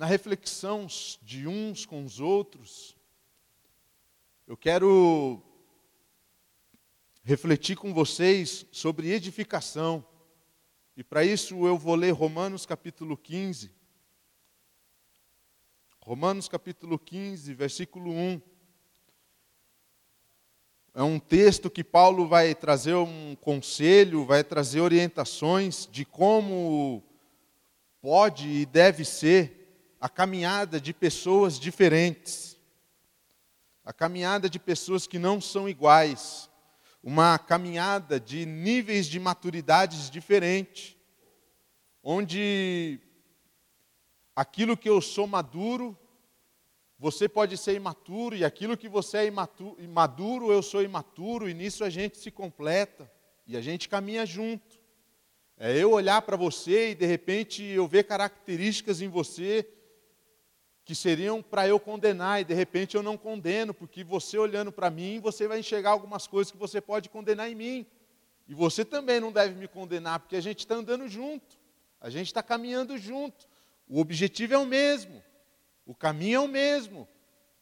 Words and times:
na 0.00 0.06
reflexão 0.06 0.86
de 1.20 1.46
uns 1.46 1.84
com 1.84 2.02
os 2.02 2.20
outros, 2.20 2.96
eu 4.46 4.56
quero 4.56 5.42
refletir 7.22 7.76
com 7.76 7.92
vocês 7.92 8.64
sobre 8.72 9.12
edificação. 9.12 10.02
E 10.96 11.04
para 11.04 11.22
isso 11.22 11.66
eu 11.66 11.76
vou 11.76 11.94
ler 11.94 12.12
Romanos 12.12 12.64
capítulo 12.64 13.14
15. 13.14 13.70
Romanos 16.00 16.48
capítulo 16.48 16.98
15, 16.98 17.52
versículo 17.52 18.10
1. 18.10 18.40
É 20.94 21.02
um 21.02 21.18
texto 21.18 21.68
que 21.68 21.84
Paulo 21.84 22.26
vai 22.26 22.54
trazer 22.54 22.94
um 22.94 23.36
conselho, 23.36 24.24
vai 24.24 24.42
trazer 24.42 24.80
orientações 24.80 25.86
de 25.92 26.06
como 26.06 27.02
pode 28.00 28.48
e 28.48 28.64
deve 28.64 29.04
ser 29.04 29.59
a 30.00 30.08
caminhada 30.08 30.80
de 30.80 30.94
pessoas 30.94 31.60
diferentes, 31.60 32.56
a 33.84 33.92
caminhada 33.92 34.48
de 34.48 34.58
pessoas 34.58 35.06
que 35.06 35.18
não 35.18 35.40
são 35.40 35.68
iguais, 35.68 36.48
uma 37.02 37.38
caminhada 37.38 38.18
de 38.18 38.46
níveis 38.46 39.06
de 39.06 39.20
maturidades 39.20 40.08
diferentes, 40.08 40.96
onde 42.02 42.98
aquilo 44.34 44.76
que 44.76 44.88
eu 44.88 45.02
sou 45.02 45.26
maduro 45.26 45.96
você 46.98 47.26
pode 47.26 47.56
ser 47.56 47.74
imaturo 47.74 48.36
e 48.36 48.44
aquilo 48.44 48.76
que 48.76 48.86
você 48.86 49.16
é 49.16 49.32
imaturo, 49.78 50.52
eu 50.52 50.62
sou 50.62 50.82
imaturo, 50.82 51.48
e 51.48 51.54
nisso 51.54 51.82
a 51.82 51.88
gente 51.88 52.18
se 52.18 52.30
completa 52.30 53.10
e 53.46 53.56
a 53.56 53.60
gente 53.62 53.88
caminha 53.88 54.26
junto. 54.26 54.78
É 55.56 55.74
eu 55.74 55.92
olhar 55.92 56.20
para 56.20 56.36
você 56.36 56.90
e 56.90 56.94
de 56.94 57.06
repente 57.06 57.62
eu 57.62 57.88
ver 57.88 58.04
características 58.04 59.00
em 59.00 59.08
você 59.08 59.66
que 60.90 60.94
seriam 60.96 61.40
para 61.40 61.68
eu 61.68 61.78
condenar 61.78 62.40
e 62.40 62.44
de 62.44 62.52
repente 62.52 62.96
eu 62.96 63.02
não 63.02 63.16
condeno, 63.16 63.72
porque 63.72 64.02
você 64.02 64.36
olhando 64.36 64.72
para 64.72 64.90
mim, 64.90 65.20
você 65.20 65.46
vai 65.46 65.60
enxergar 65.60 65.90
algumas 65.90 66.26
coisas 66.26 66.50
que 66.50 66.58
você 66.58 66.80
pode 66.80 67.08
condenar 67.08 67.48
em 67.48 67.54
mim. 67.54 67.86
E 68.48 68.54
você 68.54 68.84
também 68.84 69.20
não 69.20 69.30
deve 69.30 69.54
me 69.54 69.68
condenar, 69.68 70.18
porque 70.18 70.34
a 70.34 70.40
gente 70.40 70.58
está 70.58 70.74
andando 70.74 71.06
junto, 71.06 71.56
a 72.00 72.10
gente 72.10 72.26
está 72.26 72.42
caminhando 72.42 72.98
junto. 72.98 73.46
O 73.88 74.00
objetivo 74.00 74.54
é 74.54 74.58
o 74.58 74.66
mesmo. 74.66 75.22
O 75.86 75.94
caminho 75.94 76.38
é 76.38 76.40
o 76.40 76.48
mesmo. 76.48 77.06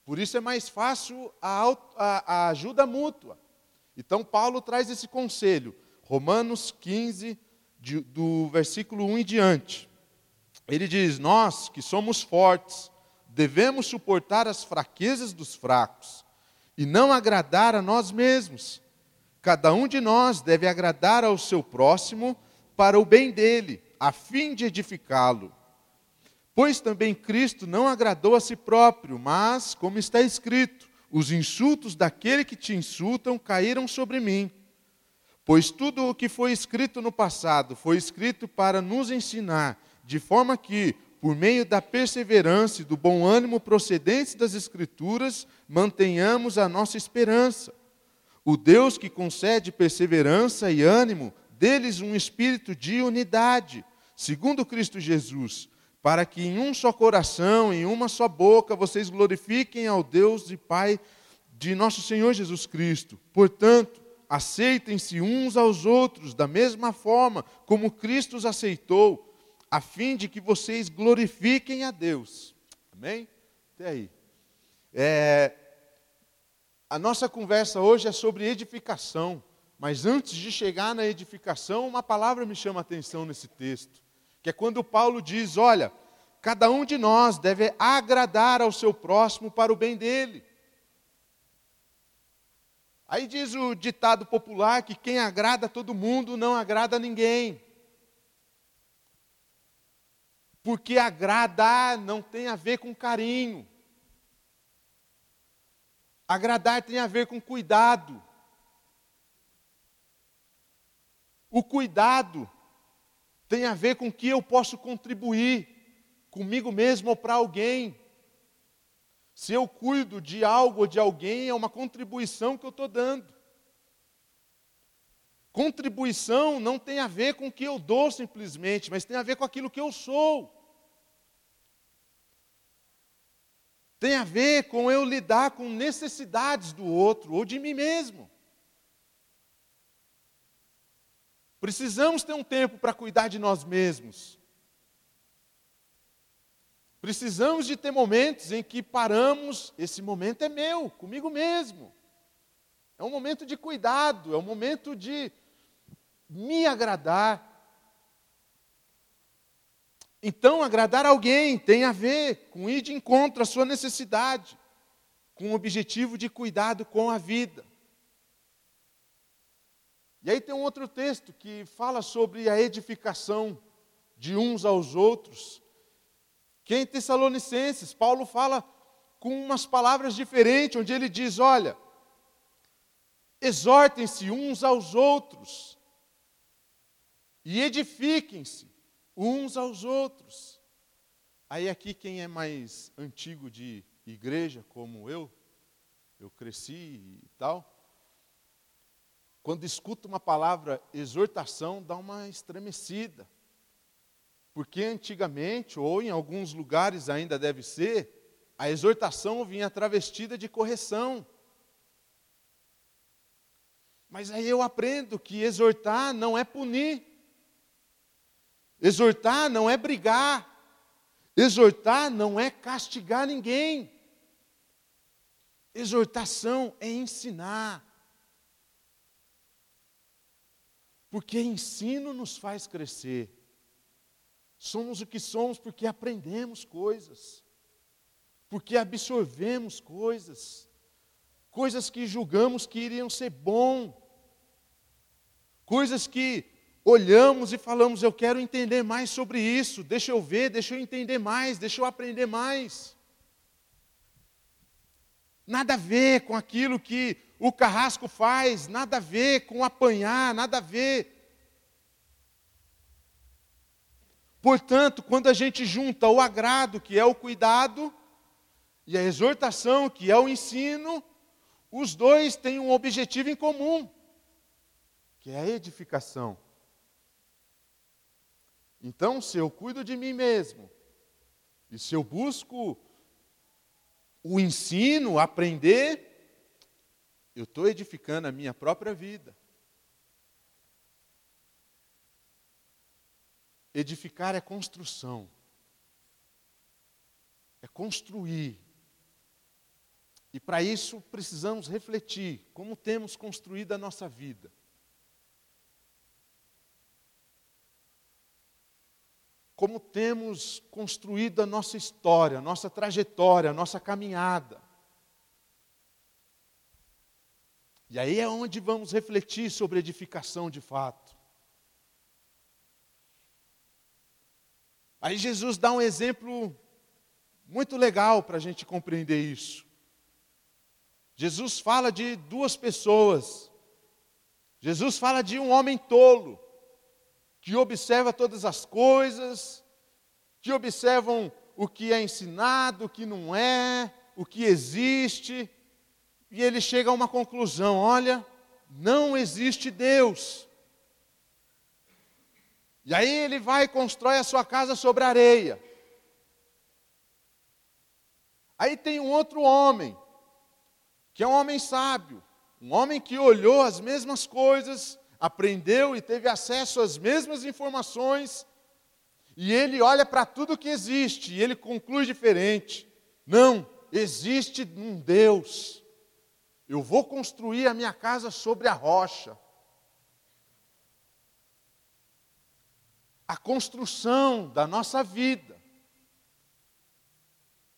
Por 0.06 0.18
isso 0.18 0.38
é 0.38 0.40
mais 0.40 0.66
fácil 0.66 1.30
a, 1.42 1.76
a, 1.96 2.34
a 2.34 2.48
ajuda 2.48 2.86
mútua. 2.86 3.38
Então, 3.94 4.24
Paulo 4.24 4.62
traz 4.62 4.88
esse 4.88 5.06
conselho, 5.06 5.76
Romanos 6.00 6.74
15, 6.80 7.38
de, 7.78 8.00
do 8.00 8.48
versículo 8.48 9.04
1 9.04 9.18
em 9.18 9.24
diante. 9.26 9.86
Ele 10.66 10.88
diz: 10.88 11.18
Nós 11.18 11.68
que 11.68 11.82
somos 11.82 12.22
fortes, 12.22 12.90
devemos 13.38 13.86
suportar 13.86 14.48
as 14.48 14.64
fraquezas 14.64 15.32
dos 15.32 15.54
fracos 15.54 16.24
e 16.76 16.84
não 16.84 17.12
agradar 17.12 17.72
a 17.72 17.80
nós 17.80 18.10
mesmos. 18.10 18.82
Cada 19.40 19.72
um 19.72 19.86
de 19.86 20.00
nós 20.00 20.40
deve 20.40 20.66
agradar 20.66 21.22
ao 21.22 21.38
seu 21.38 21.62
próximo 21.62 22.36
para 22.76 22.98
o 22.98 23.04
bem 23.04 23.30
dele, 23.30 23.80
a 24.00 24.10
fim 24.10 24.56
de 24.56 24.64
edificá-lo. 24.64 25.52
Pois 26.52 26.80
também 26.80 27.14
Cristo 27.14 27.64
não 27.64 27.86
agradou 27.86 28.34
a 28.34 28.40
si 28.40 28.56
próprio, 28.56 29.20
mas, 29.20 29.72
como 29.72 30.00
está 30.00 30.20
escrito, 30.20 30.88
os 31.08 31.30
insultos 31.30 31.94
daquele 31.94 32.44
que 32.44 32.56
te 32.56 32.74
insultam 32.74 33.38
caíram 33.38 33.86
sobre 33.86 34.18
mim. 34.18 34.50
Pois 35.44 35.70
tudo 35.70 36.08
o 36.08 36.14
que 36.14 36.28
foi 36.28 36.50
escrito 36.50 37.00
no 37.00 37.12
passado 37.12 37.76
foi 37.76 37.96
escrito 37.96 38.48
para 38.48 38.82
nos 38.82 39.12
ensinar, 39.12 39.80
de 40.04 40.18
forma 40.18 40.56
que, 40.56 40.96
por 41.20 41.34
meio 41.34 41.64
da 41.64 41.82
perseverança 41.82 42.82
e 42.82 42.84
do 42.84 42.96
bom 42.96 43.24
ânimo 43.24 43.58
procedentes 43.60 44.34
das 44.34 44.54
Escrituras, 44.54 45.46
mantenhamos 45.68 46.58
a 46.58 46.68
nossa 46.68 46.96
esperança. 46.96 47.72
O 48.44 48.56
Deus 48.56 48.96
que 48.96 49.10
concede 49.10 49.72
perseverança 49.72 50.70
e 50.70 50.82
ânimo, 50.82 51.32
deles 51.58 52.00
um 52.00 52.14
espírito 52.14 52.74
de 52.74 53.02
unidade, 53.02 53.84
segundo 54.16 54.64
Cristo 54.64 54.98
Jesus 55.00 55.68
para 56.02 56.24
que 56.24 56.42
em 56.42 56.58
um 56.58 56.72
só 56.72 56.92
coração, 56.92 57.72
em 57.72 57.84
uma 57.84 58.08
só 58.08 58.28
boca, 58.28 58.76
vocês 58.76 59.10
glorifiquem 59.10 59.86
ao 59.86 60.02
Deus 60.02 60.50
e 60.50 60.56
Pai 60.56 60.98
de 61.58 61.74
nosso 61.74 62.00
Senhor 62.00 62.32
Jesus 62.32 62.66
Cristo. 62.66 63.18
Portanto, 63.32 64.00
aceitem-se 64.28 65.20
uns 65.20 65.56
aos 65.56 65.84
outros 65.84 66.34
da 66.34 66.46
mesma 66.46 66.92
forma 66.92 67.44
como 67.66 67.90
Cristo 67.90 68.36
os 68.36 68.46
aceitou, 68.46 69.27
a 69.70 69.80
fim 69.80 70.16
de 70.16 70.28
que 70.28 70.40
vocês 70.40 70.88
glorifiquem 70.88 71.84
a 71.84 71.90
Deus. 71.90 72.54
Amém? 72.92 73.28
Até 73.74 73.88
aí. 73.88 74.10
É, 74.92 75.54
a 76.88 76.98
nossa 76.98 77.28
conversa 77.28 77.80
hoje 77.80 78.08
é 78.08 78.12
sobre 78.12 78.48
edificação, 78.48 79.42
mas 79.78 80.06
antes 80.06 80.34
de 80.34 80.50
chegar 80.50 80.94
na 80.94 81.06
edificação, 81.06 81.86
uma 81.86 82.02
palavra 82.02 82.46
me 82.46 82.56
chama 82.56 82.80
a 82.80 82.82
atenção 82.82 83.24
nesse 83.24 83.46
texto 83.48 84.02
que 84.42 84.50
é 84.50 84.52
quando 84.52 84.84
Paulo 84.84 85.20
diz: 85.20 85.56
olha, 85.56 85.92
cada 86.40 86.70
um 86.70 86.84
de 86.84 86.96
nós 86.96 87.38
deve 87.38 87.74
agradar 87.78 88.62
ao 88.62 88.72
seu 88.72 88.94
próximo 88.94 89.50
para 89.50 89.72
o 89.72 89.76
bem 89.76 89.96
dele. 89.96 90.44
Aí 93.06 93.26
diz 93.26 93.54
o 93.54 93.74
ditado 93.74 94.26
popular 94.26 94.82
que 94.82 94.94
quem 94.94 95.18
agrada 95.18 95.68
todo 95.68 95.94
mundo 95.94 96.36
não 96.36 96.54
agrada 96.54 96.98
ninguém. 96.98 97.62
Porque 100.68 100.98
agradar 100.98 101.96
não 101.96 102.20
tem 102.20 102.46
a 102.46 102.54
ver 102.54 102.76
com 102.76 102.94
carinho. 102.94 103.66
Agradar 106.28 106.82
tem 106.82 106.98
a 106.98 107.06
ver 107.06 107.26
com 107.26 107.40
cuidado. 107.40 108.22
O 111.50 111.64
cuidado 111.64 112.46
tem 113.48 113.64
a 113.64 113.72
ver 113.72 113.94
com 113.94 114.12
que 114.12 114.28
eu 114.28 114.42
posso 114.42 114.76
contribuir 114.76 115.66
comigo 116.30 116.70
mesmo 116.70 117.08
ou 117.08 117.16
para 117.16 117.32
alguém. 117.32 117.98
Se 119.34 119.54
eu 119.54 119.66
cuido 119.66 120.20
de 120.20 120.44
algo 120.44 120.80
ou 120.80 120.86
de 120.86 120.98
alguém, 120.98 121.48
é 121.48 121.54
uma 121.54 121.70
contribuição 121.70 122.58
que 122.58 122.66
eu 122.66 122.68
estou 122.68 122.88
dando. 122.88 123.32
Contribuição 125.50 126.60
não 126.60 126.78
tem 126.78 126.98
a 126.98 127.06
ver 127.06 127.36
com 127.36 127.46
o 127.46 127.52
que 127.52 127.64
eu 127.64 127.78
dou 127.78 128.10
simplesmente, 128.10 128.90
mas 128.90 129.06
tem 129.06 129.16
a 129.16 129.22
ver 129.22 129.36
com 129.36 129.44
aquilo 129.44 129.70
que 129.70 129.80
eu 129.80 129.90
sou. 129.90 130.57
Tem 134.00 134.14
a 134.14 134.24
ver 134.24 134.64
com 134.64 134.90
eu 134.90 135.04
lidar 135.04 135.52
com 135.52 135.68
necessidades 135.68 136.72
do 136.72 136.84
outro 136.84 137.32
ou 137.32 137.44
de 137.44 137.58
mim 137.58 137.74
mesmo. 137.74 138.30
Precisamos 141.60 142.22
ter 142.22 142.34
um 142.34 142.44
tempo 142.44 142.78
para 142.78 142.94
cuidar 142.94 143.28
de 143.28 143.38
nós 143.38 143.64
mesmos. 143.64 144.38
Precisamos 147.00 147.66
de 147.66 147.76
ter 147.76 147.90
momentos 147.90 148.52
em 148.52 148.62
que 148.62 148.82
paramos, 148.82 149.72
esse 149.78 150.02
momento 150.02 150.42
é 150.42 150.48
meu, 150.48 150.90
comigo 150.90 151.30
mesmo. 151.30 151.92
É 152.98 153.04
um 153.04 153.10
momento 153.10 153.46
de 153.46 153.56
cuidado, 153.56 154.34
é 154.34 154.36
um 154.36 154.42
momento 154.42 154.94
de 154.94 155.32
me 156.28 156.66
agradar. 156.66 157.47
Então, 160.22 160.62
agradar 160.62 161.06
alguém 161.06 161.58
tem 161.58 161.84
a 161.84 161.92
ver 161.92 162.48
com 162.50 162.68
ir 162.68 162.82
de 162.82 162.92
encontro 162.92 163.42
à 163.42 163.46
sua 163.46 163.64
necessidade, 163.64 164.58
com 165.34 165.52
o 165.52 165.54
objetivo 165.54 166.18
de 166.18 166.28
cuidado 166.28 166.84
com 166.84 167.08
a 167.08 167.18
vida. 167.18 167.64
E 170.22 170.30
aí 170.30 170.40
tem 170.40 170.54
um 170.54 170.62
outro 170.62 170.88
texto 170.88 171.32
que 171.32 171.64
fala 171.64 172.02
sobre 172.02 172.48
a 172.48 172.60
edificação 172.60 173.62
de 174.16 174.36
uns 174.36 174.64
aos 174.64 174.96
outros. 174.96 175.62
Que 176.64 176.74
é 176.74 176.80
em 176.80 176.86
Tessalonicenses, 176.86 177.94
Paulo 177.94 178.26
fala 178.26 178.62
com 179.20 179.30
umas 179.44 179.64
palavras 179.64 180.14
diferentes, 180.16 180.80
onde 180.80 180.92
ele 180.92 181.08
diz: 181.08 181.38
olha, 181.38 181.76
exortem-se 183.40 184.30
uns 184.32 184.64
aos 184.64 184.96
outros 184.96 185.78
e 187.44 187.62
edifiquem-se 187.62 188.68
uns 189.18 189.56
aos 189.56 189.82
outros. 189.82 190.60
Aí 191.50 191.68
aqui 191.68 191.92
quem 191.92 192.22
é 192.22 192.28
mais 192.28 192.92
antigo 192.96 193.50
de 193.50 193.84
igreja, 194.06 194.64
como 194.68 195.10
eu, 195.10 195.30
eu 196.20 196.30
cresci 196.30 197.18
e 197.22 197.28
tal, 197.36 197.74
quando 199.42 199.64
escuta 199.64 200.06
uma 200.06 200.20
palavra 200.20 200.80
exortação, 200.92 201.82
dá 201.82 201.96
uma 201.96 202.28
estremecida. 202.28 203.28
Porque 204.52 204.84
antigamente, 204.84 205.80
ou 205.80 206.02
em 206.02 206.10
alguns 206.10 206.52
lugares 206.52 207.08
ainda 207.08 207.38
deve 207.38 207.62
ser, 207.62 208.14
a 208.58 208.68
exortação 208.68 209.44
vinha 209.44 209.70
travestida 209.70 210.36
de 210.36 210.48
correção. 210.48 211.26
Mas 214.08 214.30
aí 214.30 214.46
eu 214.46 214.62
aprendo 214.62 215.18
que 215.18 215.42
exortar 215.42 216.12
não 216.12 216.36
é 216.36 216.44
punir. 216.44 217.07
Exortar 218.80 219.48
não 219.48 219.68
é 219.68 219.76
brigar. 219.76 220.46
Exortar 221.36 222.10
não 222.10 222.38
é 222.38 222.50
castigar 222.50 223.26
ninguém. 223.26 223.90
Exortação 225.74 226.74
é 226.80 226.88
ensinar. 226.88 227.84
Porque 231.10 231.40
ensino 231.40 232.12
nos 232.12 232.36
faz 232.36 232.66
crescer. 232.66 233.34
Somos 234.58 235.00
o 235.00 235.06
que 235.06 235.20
somos 235.20 235.58
porque 235.58 235.86
aprendemos 235.86 236.64
coisas, 236.64 237.44
porque 238.48 238.76
absorvemos 238.76 239.78
coisas, 239.78 240.68
coisas 241.48 241.88
que 241.88 242.08
julgamos 242.08 242.66
que 242.66 242.80
iriam 242.80 243.08
ser 243.08 243.30
bom, 243.30 243.96
coisas 245.64 246.08
que 246.08 246.57
olhamos 246.90 247.52
e 247.52 247.58
falamos, 247.58 248.02
eu 248.02 248.10
quero 248.10 248.40
entender 248.40 248.82
mais 248.82 249.10
sobre 249.10 249.38
isso, 249.38 249.84
deixa 249.84 250.10
eu 250.10 250.22
ver, 250.22 250.48
deixa 250.48 250.74
eu 250.74 250.80
entender 250.80 251.18
mais, 251.18 251.58
deixa 251.58 251.82
eu 251.82 251.84
aprender 251.84 252.24
mais. 252.24 252.96
Nada 255.46 255.74
a 255.74 255.76
ver 255.76 256.22
com 256.22 256.34
aquilo 256.34 256.80
que 256.80 257.16
o 257.38 257.52
carrasco 257.52 258.08
faz, 258.08 258.68
nada 258.68 258.96
a 258.96 259.00
ver 259.00 259.40
com 259.40 259.62
apanhar, 259.62 260.32
nada 260.32 260.56
a 260.56 260.60
ver. 260.60 261.14
Portanto, 264.40 265.02
quando 265.02 265.28
a 265.28 265.34
gente 265.34 265.66
junta 265.66 266.08
o 266.08 266.20
agrado, 266.20 266.80
que 266.80 266.98
é 266.98 267.04
o 267.04 267.14
cuidado, 267.14 267.92
e 268.86 268.96
a 268.96 269.02
exortação, 269.02 269.90
que 269.90 270.10
é 270.10 270.16
o 270.16 270.26
ensino, 270.26 271.04
os 271.70 271.94
dois 271.94 272.34
têm 272.34 272.58
um 272.58 272.70
objetivo 272.70 273.28
em 273.28 273.36
comum, 273.36 273.86
que 275.20 275.30
é 275.30 275.40
a 275.40 275.48
edificação. 275.48 276.47
Então, 278.80 279.20
se 279.20 279.38
eu 279.38 279.50
cuido 279.50 279.82
de 279.82 279.96
mim 279.96 280.12
mesmo, 280.12 280.70
e 281.70 281.78
se 281.78 281.94
eu 281.94 282.02
busco 282.02 282.78
o 284.22 284.38
ensino, 284.38 285.18
aprender, 285.18 286.08
eu 287.34 287.44
estou 287.44 287.68
edificando 287.68 288.28
a 288.28 288.32
minha 288.32 288.54
própria 288.54 288.94
vida. 288.94 289.36
Edificar 293.74 294.34
é 294.34 294.40
construção. 294.40 295.30
É 297.60 297.68
construir. 297.68 298.58
E 300.32 300.40
para 300.40 300.62
isso 300.62 301.00
precisamos 301.00 301.68
refletir 301.68 302.48
como 302.52 302.76
temos 302.76 303.16
construído 303.16 303.72
a 303.72 303.78
nossa 303.78 304.08
vida. 304.08 304.52
Como 309.58 309.80
temos 309.80 310.60
construído 310.70 311.42
a 311.42 311.46
nossa 311.46 311.76
história, 311.76 312.38
a 312.38 312.40
nossa 312.40 312.70
trajetória, 312.70 313.50
a 313.50 313.52
nossa 313.52 313.80
caminhada. 313.80 314.62
E 317.90 317.98
aí 317.98 318.20
é 318.20 318.28
onde 318.28 318.60
vamos 318.60 318.92
refletir 318.92 319.50
sobre 319.50 319.80
edificação 319.80 320.48
de 320.48 320.60
fato. 320.60 321.12
Aí 325.00 325.18
Jesus 325.18 325.58
dá 325.58 325.72
um 325.72 325.80
exemplo 325.80 326.56
muito 327.44 327.76
legal 327.76 328.22
para 328.22 328.36
a 328.36 328.40
gente 328.40 328.64
compreender 328.64 329.20
isso. 329.20 329.66
Jesus 331.16 331.58
fala 331.58 331.90
de 331.90 332.14
duas 332.14 332.56
pessoas. 332.56 333.50
Jesus 334.60 334.98
fala 334.98 335.20
de 335.20 335.36
um 335.36 335.50
homem 335.50 335.76
tolo, 335.76 336.38
que 337.48 337.56
observa 337.56 338.12
todas 338.12 338.44
as 338.44 338.66
coisas, 338.66 339.64
que 340.42 340.52
observam 340.52 341.32
o 341.56 341.66
que 341.66 341.94
é 341.94 342.02
ensinado, 342.02 342.84
o 342.84 342.88
que 342.90 343.06
não 343.06 343.34
é, 343.34 343.90
o 344.14 344.26
que 344.26 344.44
existe, 344.44 345.48
e 346.30 346.42
ele 346.42 346.60
chega 346.60 346.90
a 346.90 346.92
uma 346.92 347.08
conclusão: 347.08 347.78
olha, 347.78 348.22
não 348.68 349.16
existe 349.16 349.70
Deus. 349.70 350.46
E 352.84 352.94
aí 352.94 353.08
ele 353.08 353.38
vai 353.38 353.64
e 353.64 353.68
constrói 353.68 354.18
a 354.18 354.24
sua 354.24 354.44
casa 354.44 354.76
sobre 354.76 355.02
areia. 355.02 355.58
Aí 358.58 358.76
tem 358.76 359.00
um 359.00 359.10
outro 359.10 359.40
homem, 359.40 359.96
que 361.14 361.22
é 361.22 361.26
um 361.26 361.32
homem 361.32 361.58
sábio, 361.58 362.22
um 362.60 362.74
homem 362.74 363.00
que 363.00 363.18
olhou 363.18 363.62
as 363.62 363.80
mesmas 363.80 364.26
coisas, 364.26 364.98
aprendeu 365.18 365.96
e 365.96 366.00
teve 366.00 366.28
acesso 366.28 366.80
às 366.80 366.96
mesmas 366.96 367.44
informações, 367.44 368.46
e 369.36 369.52
ele 369.52 369.80
olha 369.80 370.04
para 370.04 370.26
tudo 370.26 370.58
que 370.58 370.68
existe 370.68 371.32
e 371.32 371.42
ele 371.42 371.54
conclui 371.54 372.04
diferente. 372.04 372.88
Não, 373.26 373.68
existe 373.92 374.62
um 374.76 375.00
Deus. 375.00 375.82
Eu 376.68 376.82
vou 376.82 377.04
construir 377.04 377.66
a 377.66 377.74
minha 377.74 377.92
casa 377.92 378.30
sobre 378.30 378.68
a 378.68 378.72
rocha. 378.72 379.38
A 383.26 383.36
construção 383.36 384.48
da 384.48 384.66
nossa 384.66 385.04
vida, 385.04 385.56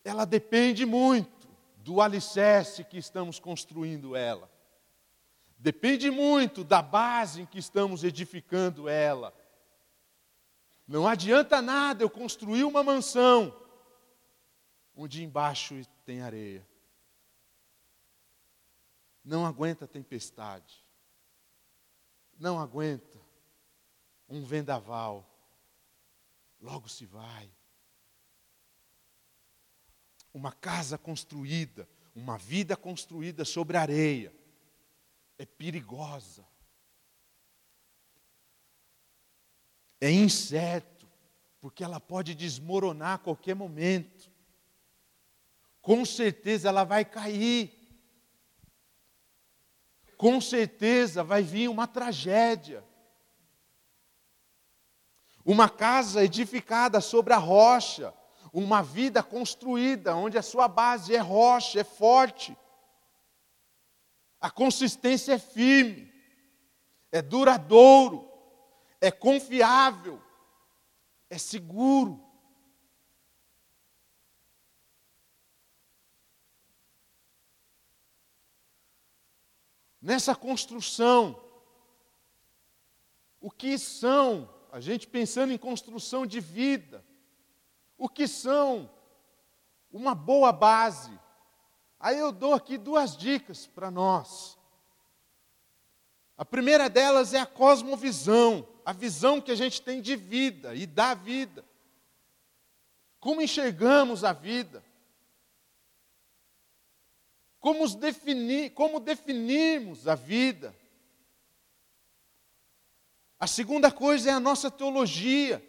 ela 0.04 0.24
depende 0.24 0.86
muito 0.86 1.48
do 1.76 2.00
alicerce 2.00 2.84
que 2.84 2.98
estamos 2.98 3.38
construindo 3.38 4.16
ela. 4.16 4.49
Depende 5.60 6.10
muito 6.10 6.64
da 6.64 6.82
base 6.82 7.42
em 7.42 7.46
que 7.46 7.58
estamos 7.58 8.02
edificando 8.02 8.88
ela. 8.88 9.32
Não 10.88 11.06
adianta 11.06 11.62
nada 11.62 12.02
eu 12.02 12.10
construir 12.10 12.64
uma 12.64 12.82
mansão 12.82 13.56
onde 14.96 15.22
embaixo 15.22 15.80
tem 16.04 16.20
areia 16.20 16.68
não 19.24 19.46
aguenta 19.46 19.86
tempestade, 19.86 20.84
não 22.38 22.58
aguenta 22.58 23.20
um 24.28 24.42
vendaval, 24.42 25.24
logo 26.60 26.88
se 26.88 27.04
vai. 27.04 27.50
Uma 30.32 30.52
casa 30.52 30.96
construída, 30.96 31.88
uma 32.14 32.38
vida 32.38 32.76
construída 32.76 33.44
sobre 33.44 33.76
areia, 33.76 34.34
é 35.40 35.46
perigosa, 35.46 36.46
é 40.00 40.10
incerto, 40.10 41.08
porque 41.60 41.84
ela 41.84 42.00
pode 42.00 42.34
desmoronar 42.34 43.14
a 43.14 43.18
qualquer 43.18 43.54
momento. 43.54 44.30
Com 45.82 46.04
certeza 46.04 46.68
ela 46.68 46.84
vai 46.84 47.04
cair 47.04 47.80
com 50.20 50.38
certeza 50.38 51.24
vai 51.24 51.42
vir 51.42 51.70
uma 51.70 51.86
tragédia. 51.86 52.84
Uma 55.42 55.66
casa 55.66 56.22
edificada 56.22 57.00
sobre 57.00 57.32
a 57.32 57.38
rocha, 57.38 58.12
uma 58.52 58.82
vida 58.82 59.22
construída 59.22 60.14
onde 60.14 60.36
a 60.36 60.42
sua 60.42 60.68
base 60.68 61.16
é 61.16 61.20
rocha, 61.20 61.80
é 61.80 61.84
forte. 61.84 62.54
A 64.40 64.50
consistência 64.50 65.34
é 65.34 65.38
firme, 65.38 66.12
é 67.12 67.20
duradouro, 67.20 68.28
é 69.00 69.10
confiável, 69.10 70.22
é 71.28 71.36
seguro. 71.38 72.30
nessa 80.00 80.34
construção. 80.34 81.40
O 83.40 83.50
que 83.50 83.78
são, 83.78 84.48
a 84.72 84.80
gente 84.80 85.06
pensando 85.06 85.52
em 85.52 85.58
construção 85.58 86.26
de 86.26 86.40
vida, 86.40 87.04
o 87.96 88.08
que 88.08 88.26
são 88.26 88.90
uma 89.90 90.14
boa 90.14 90.52
base. 90.52 91.18
Aí 92.00 92.18
eu 92.18 92.32
dou 92.32 92.54
aqui 92.54 92.78
duas 92.78 93.14
dicas 93.14 93.66
para 93.66 93.90
nós. 93.90 94.58
A 96.34 96.44
primeira 96.46 96.88
delas 96.88 97.34
é 97.34 97.38
a 97.38 97.44
cosmovisão, 97.44 98.66
a 98.86 98.94
visão 98.94 99.38
que 99.38 99.52
a 99.52 99.54
gente 99.54 99.82
tem 99.82 100.00
de 100.00 100.16
vida 100.16 100.74
e 100.74 100.86
da 100.86 101.12
vida. 101.12 101.62
Como 103.20 103.42
enxergamos 103.42 104.24
a 104.24 104.32
vida? 104.32 104.82
Como, 107.60 107.86
definir, 107.94 108.70
como 108.70 108.98
definirmos 108.98 110.08
a 110.08 110.14
vida? 110.14 110.74
A 113.38 113.46
segunda 113.46 113.92
coisa 113.92 114.30
é 114.30 114.32
a 114.32 114.40
nossa 114.40 114.70
teologia. 114.70 115.62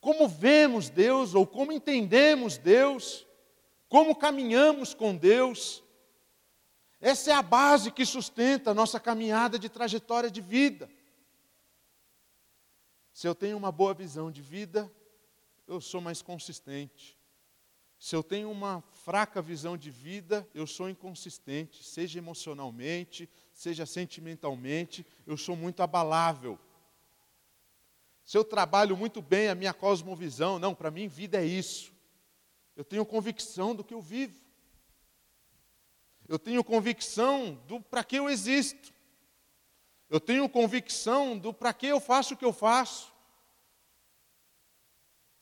Como 0.00 0.26
vemos 0.26 0.88
Deus, 0.88 1.34
ou 1.34 1.46
como 1.46 1.70
entendemos 1.70 2.56
Deus, 2.56 3.26
como 3.92 4.16
caminhamos 4.16 4.94
com 4.94 5.14
Deus. 5.14 5.84
Essa 6.98 7.30
é 7.30 7.34
a 7.34 7.42
base 7.42 7.90
que 7.90 8.06
sustenta 8.06 8.70
a 8.70 8.74
nossa 8.74 8.98
caminhada 8.98 9.58
de 9.58 9.68
trajetória 9.68 10.30
de 10.30 10.40
vida. 10.40 10.88
Se 13.12 13.28
eu 13.28 13.34
tenho 13.34 13.54
uma 13.54 13.70
boa 13.70 13.92
visão 13.92 14.30
de 14.30 14.40
vida, 14.40 14.90
eu 15.68 15.78
sou 15.78 16.00
mais 16.00 16.22
consistente. 16.22 17.18
Se 17.98 18.16
eu 18.16 18.22
tenho 18.22 18.50
uma 18.50 18.82
fraca 19.04 19.42
visão 19.42 19.76
de 19.76 19.90
vida, 19.90 20.48
eu 20.54 20.66
sou 20.66 20.88
inconsistente, 20.88 21.84
seja 21.84 22.18
emocionalmente, 22.18 23.28
seja 23.52 23.84
sentimentalmente, 23.84 25.04
eu 25.26 25.36
sou 25.36 25.54
muito 25.54 25.82
abalável. 25.82 26.58
Se 28.24 28.38
eu 28.38 28.42
trabalho 28.42 28.96
muito 28.96 29.20
bem 29.20 29.50
a 29.50 29.54
minha 29.54 29.74
cosmovisão, 29.74 30.58
não, 30.58 30.74
para 30.74 30.90
mim 30.90 31.08
vida 31.08 31.42
é 31.42 31.44
isso. 31.44 31.91
Eu 32.76 32.84
tenho 32.84 33.04
convicção 33.04 33.74
do 33.74 33.84
que 33.84 33.94
eu 33.94 34.00
vivo. 34.00 34.40
Eu 36.28 36.38
tenho 36.38 36.64
convicção 36.64 37.54
do 37.66 37.80
para 37.80 38.02
que 38.02 38.16
eu 38.16 38.30
existo. 38.30 38.92
Eu 40.08 40.20
tenho 40.20 40.48
convicção 40.48 41.36
do 41.36 41.52
para 41.52 41.72
que 41.72 41.86
eu 41.86 42.00
faço 42.00 42.34
o 42.34 42.36
que 42.36 42.44
eu 42.44 42.52
faço. 42.52 43.12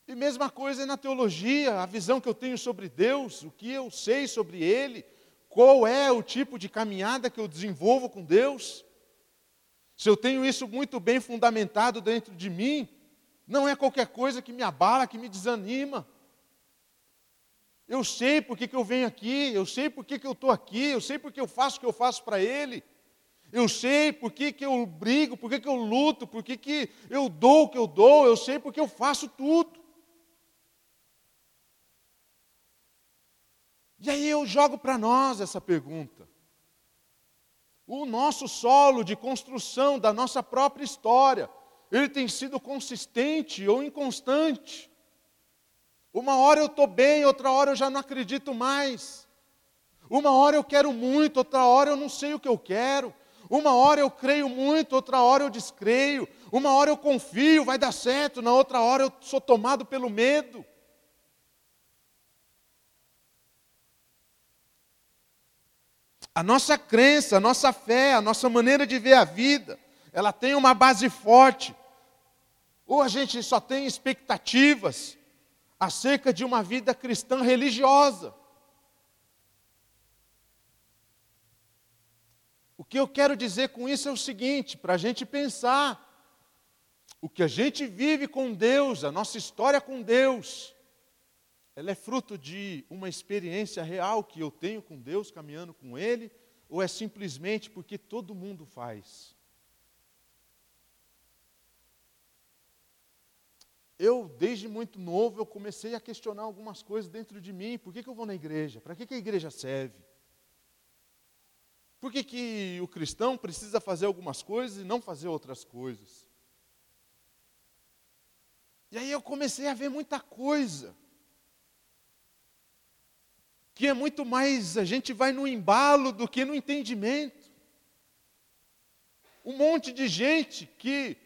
E 0.07 0.15
mesma 0.15 0.51
coisa 0.51 0.85
na 0.85 0.97
teologia, 0.97 1.81
a 1.81 1.87
visão 1.87 2.21
que 2.21 2.29
eu 2.29 2.35
tenho 2.35 2.59
sobre 2.59 2.89
Deus, 2.89 3.45
o 3.45 3.51
que 3.51 3.71
eu 3.71 3.91
sei 3.93 4.27
sobre 4.27 4.61
Ele, 4.61 5.05
qual 5.49 5.87
é 5.87 6.11
o 6.11 6.23
tipo 6.23 6.59
de 6.59 6.69
caminhada 6.69 7.31
que 7.31 7.39
eu 7.39 7.47
desenvolvo 7.47 8.11
com 8.11 8.25
Deus. 8.25 8.85
Se 9.97 10.09
eu 10.09 10.17
tenho 10.17 10.45
isso 10.45 10.67
muito 10.67 10.99
bem 10.99 11.21
fundamentado 11.21 12.01
dentro 12.01 12.35
de 12.35 12.51
mim, 12.51 12.89
não 13.47 13.69
é 13.69 13.77
qualquer 13.77 14.09
coisa 14.09 14.43
que 14.43 14.53
me 14.53 14.63
abala, 14.63 15.07
que 15.07 15.19
me 15.19 15.29
desanima. 15.29 16.07
Eu 17.91 18.05
sei 18.05 18.41
por 18.41 18.57
que, 18.57 18.73
eu 18.73 18.85
venho 18.85 19.05
aqui, 19.05 19.53
eu 19.53 19.67
sei 19.67 19.91
por 19.91 20.05
que, 20.05 20.25
eu 20.25 20.31
estou 20.31 20.53
aqui, 20.53 20.91
eu 20.91 21.01
sei 21.01 21.19
por 21.19 21.33
que 21.33 21.41
eu 21.41 21.49
faço 21.49 21.77
o 21.77 21.81
que 21.81 21.87
eu 21.87 21.93
faço 21.93 22.23
para 22.23 22.41
Ele. 22.41 22.85
Eu 23.51 23.69
sei 23.69 24.13
por 24.13 24.31
que, 24.31 24.53
que 24.53 24.65
eu 24.65 24.87
brigo, 24.87 25.37
por 25.37 25.51
que, 25.51 25.59
que 25.59 25.67
eu 25.67 25.75
luto, 25.75 26.25
por 26.25 26.45
que, 26.45 26.57
que 26.57 26.89
eu 27.11 27.29
dou 27.29 27.65
o 27.65 27.69
que 27.69 27.77
eu 27.77 27.89
dou, 27.89 28.27
eu 28.27 28.37
sei 28.37 28.61
porque 28.61 28.79
eu 28.79 28.87
faço 28.87 29.29
tudo. 29.29 29.81
E 33.99 34.09
aí 34.09 34.29
eu 34.29 34.47
jogo 34.47 34.79
para 34.79 34.97
nós 34.97 35.41
essa 35.41 35.61
pergunta. 35.61 36.29
O 37.89 38.07
nosso 38.07 38.47
solo 38.47 39.03
de 39.03 39.17
construção 39.17 39.99
da 39.99 40.13
nossa 40.13 40.45
própria 40.45 40.85
história, 40.85 41.51
ele 41.91 42.09
tem 42.09 42.29
sido 42.29 42.61
consistente 42.61 43.67
ou 43.67 43.83
inconstante? 43.83 44.90
Uma 46.13 46.37
hora 46.37 46.61
eu 46.61 46.67
estou 46.67 46.87
bem, 46.87 47.25
outra 47.25 47.51
hora 47.51 47.71
eu 47.71 47.77
já 47.77 47.89
não 47.89 48.01
acredito 48.01 48.53
mais. 48.53 49.29
Uma 50.09 50.33
hora 50.33 50.57
eu 50.57 50.65
quero 50.65 50.93
muito, 50.93 51.37
outra 51.37 51.65
hora 51.65 51.91
eu 51.91 51.97
não 51.97 52.09
sei 52.09 52.35
o 52.35 52.41
que 52.41 52.49
eu 52.49 52.59
quero. 52.59 53.15
Uma 53.49 53.75
hora 53.75 54.01
eu 54.01 54.11
creio 54.11 54.49
muito, 54.49 54.95
outra 54.95 55.21
hora 55.23 55.45
eu 55.45 55.51
descreio. 55.51 56.29
Uma 56.51 56.73
hora 56.73 56.91
eu 56.91 56.97
confio, 56.97 57.65
vai 57.65 57.79
dar 57.79 57.93
certo, 57.93 58.43
na 58.43 58.53
outra 58.53 58.81
hora 58.81 59.05
eu 59.05 59.13
sou 59.21 59.41
tomado 59.41 59.85
pelo 59.87 60.11
medo. 60.11 60.65
A 66.35 66.43
nossa 66.43 66.77
crença, 66.77 67.37
a 67.37 67.41
nossa 67.41 67.73
fé, 67.73 68.15
a 68.15 68.21
nossa 68.21 68.49
maneira 68.49 68.85
de 68.85 68.99
ver 68.99 69.15
a 69.15 69.25
vida, 69.25 69.79
ela 70.13 70.33
tem 70.33 70.57
uma 70.57 70.75
base 70.75 71.09
forte. 71.09 71.75
Ou 72.85 73.01
a 73.01 73.07
gente 73.07 73.41
só 73.45 73.61
tem 73.61 73.87
expectativas 73.87 75.20
acerca 75.81 76.31
de 76.31 76.45
uma 76.45 76.63
vida 76.63 76.95
cristã 76.95 77.41
religiosa. 77.41 78.35
O 82.77 82.85
que 82.85 82.99
eu 82.99 83.09
quero 83.09 83.35
dizer 83.35 83.71
com 83.71 83.89
isso 83.89 84.07
é 84.09 84.13
o 84.13 84.17
seguinte: 84.17 84.77
para 84.77 84.95
a 84.95 84.99
gente 84.99 85.25
pensar, 85.25 86.07
o 87.21 87.29
que 87.29 87.43
a 87.43 87.49
gente 87.49 87.87
vive 87.87 88.29
com 88.29 88.53
Deus, 88.53 89.05
a 89.05 89.11
nossa 89.11 89.39
história 89.39 89.81
com 89.81 90.03
Deus, 90.03 90.75
ela 91.75 91.91
é 91.91 91.95
fruto 91.95 92.37
de 92.37 92.85
uma 92.91 93.09
experiência 93.09 93.83
real 93.83 94.23
que 94.23 94.41
eu 94.41 94.51
tenho 94.51 94.83
com 94.83 95.01
Deus, 95.01 95.31
caminhando 95.31 95.73
com 95.73 95.97
Ele, 95.97 96.31
ou 96.69 96.83
é 96.83 96.89
simplesmente 96.89 97.71
porque 97.71 97.97
todo 97.97 98.35
mundo 98.35 98.67
faz? 98.67 99.35
Eu, 104.03 104.35
desde 104.39 104.67
muito 104.67 104.99
novo, 104.99 105.43
eu 105.43 105.45
comecei 105.45 105.95
a 105.95 106.01
questionar 106.01 106.45
algumas 106.45 106.83
coisas 106.83 107.11
dentro 107.11 107.39
de 107.39 107.53
mim. 107.53 107.77
Por 107.77 107.93
que, 107.93 108.03
que 108.03 108.09
eu 108.09 108.15
vou 108.15 108.25
na 108.25 108.35
igreja? 108.35 108.81
Para 108.81 108.97
que, 108.97 109.05
que 109.05 109.13
a 109.13 109.19
igreja 109.19 109.51
serve? 109.51 110.03
Por 112.01 112.11
que, 112.11 112.25
que 112.25 112.79
o 112.83 112.89
cristão 112.89 113.37
precisa 113.37 113.79
fazer 113.79 114.07
algumas 114.07 114.43
coisas 114.43 114.79
e 114.79 114.85
não 114.85 115.03
fazer 115.03 115.29
outras 115.29 115.65
coisas? 115.65 116.27
E 118.91 118.97
aí 118.97 119.11
eu 119.11 119.21
comecei 119.21 119.67
a 119.67 119.75
ver 119.75 119.91
muita 119.91 120.19
coisa 120.19 120.97
que 123.75 123.87
é 123.87 123.93
muito 123.93 124.25
mais, 124.25 124.79
a 124.79 124.85
gente 124.85 125.13
vai 125.13 125.31
no 125.31 125.47
embalo 125.47 126.11
do 126.11 126.27
que 126.27 126.43
no 126.47 126.55
entendimento. 126.55 127.51
Um 129.45 129.59
monte 129.59 129.93
de 129.93 130.09
gente 130.09 130.67
que 130.79 131.19